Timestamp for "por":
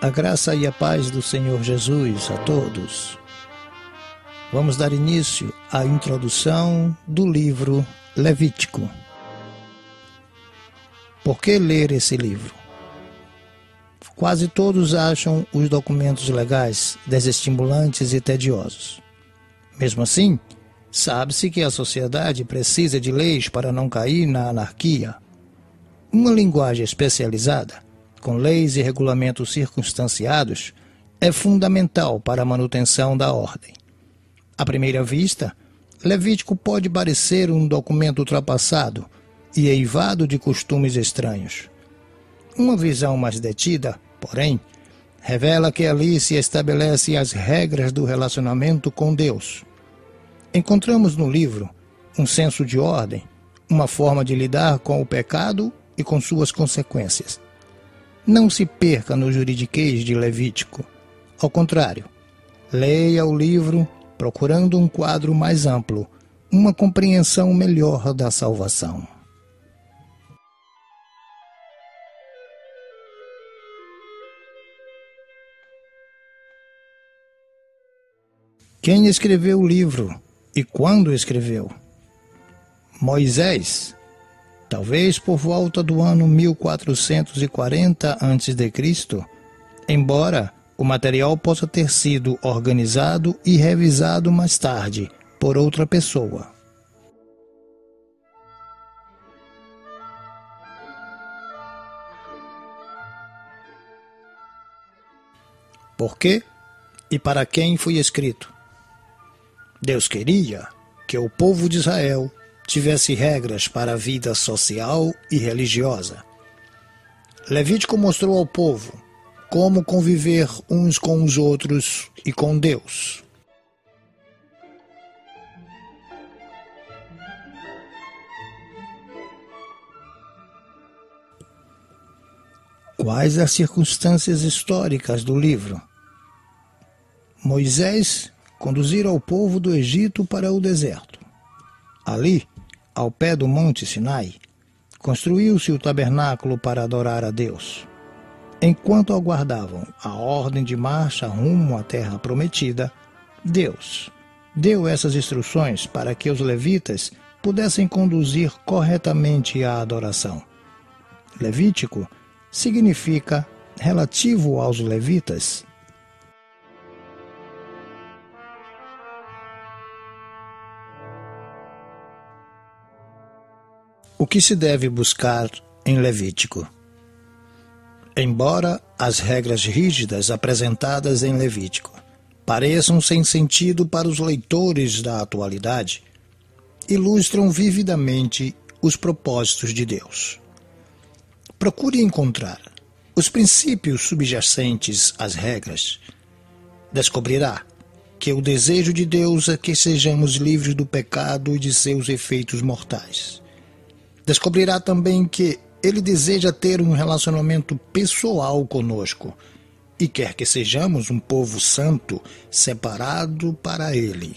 11.24-11.40, 85.18-85.36, 95.40-95.56, 105.96-106.16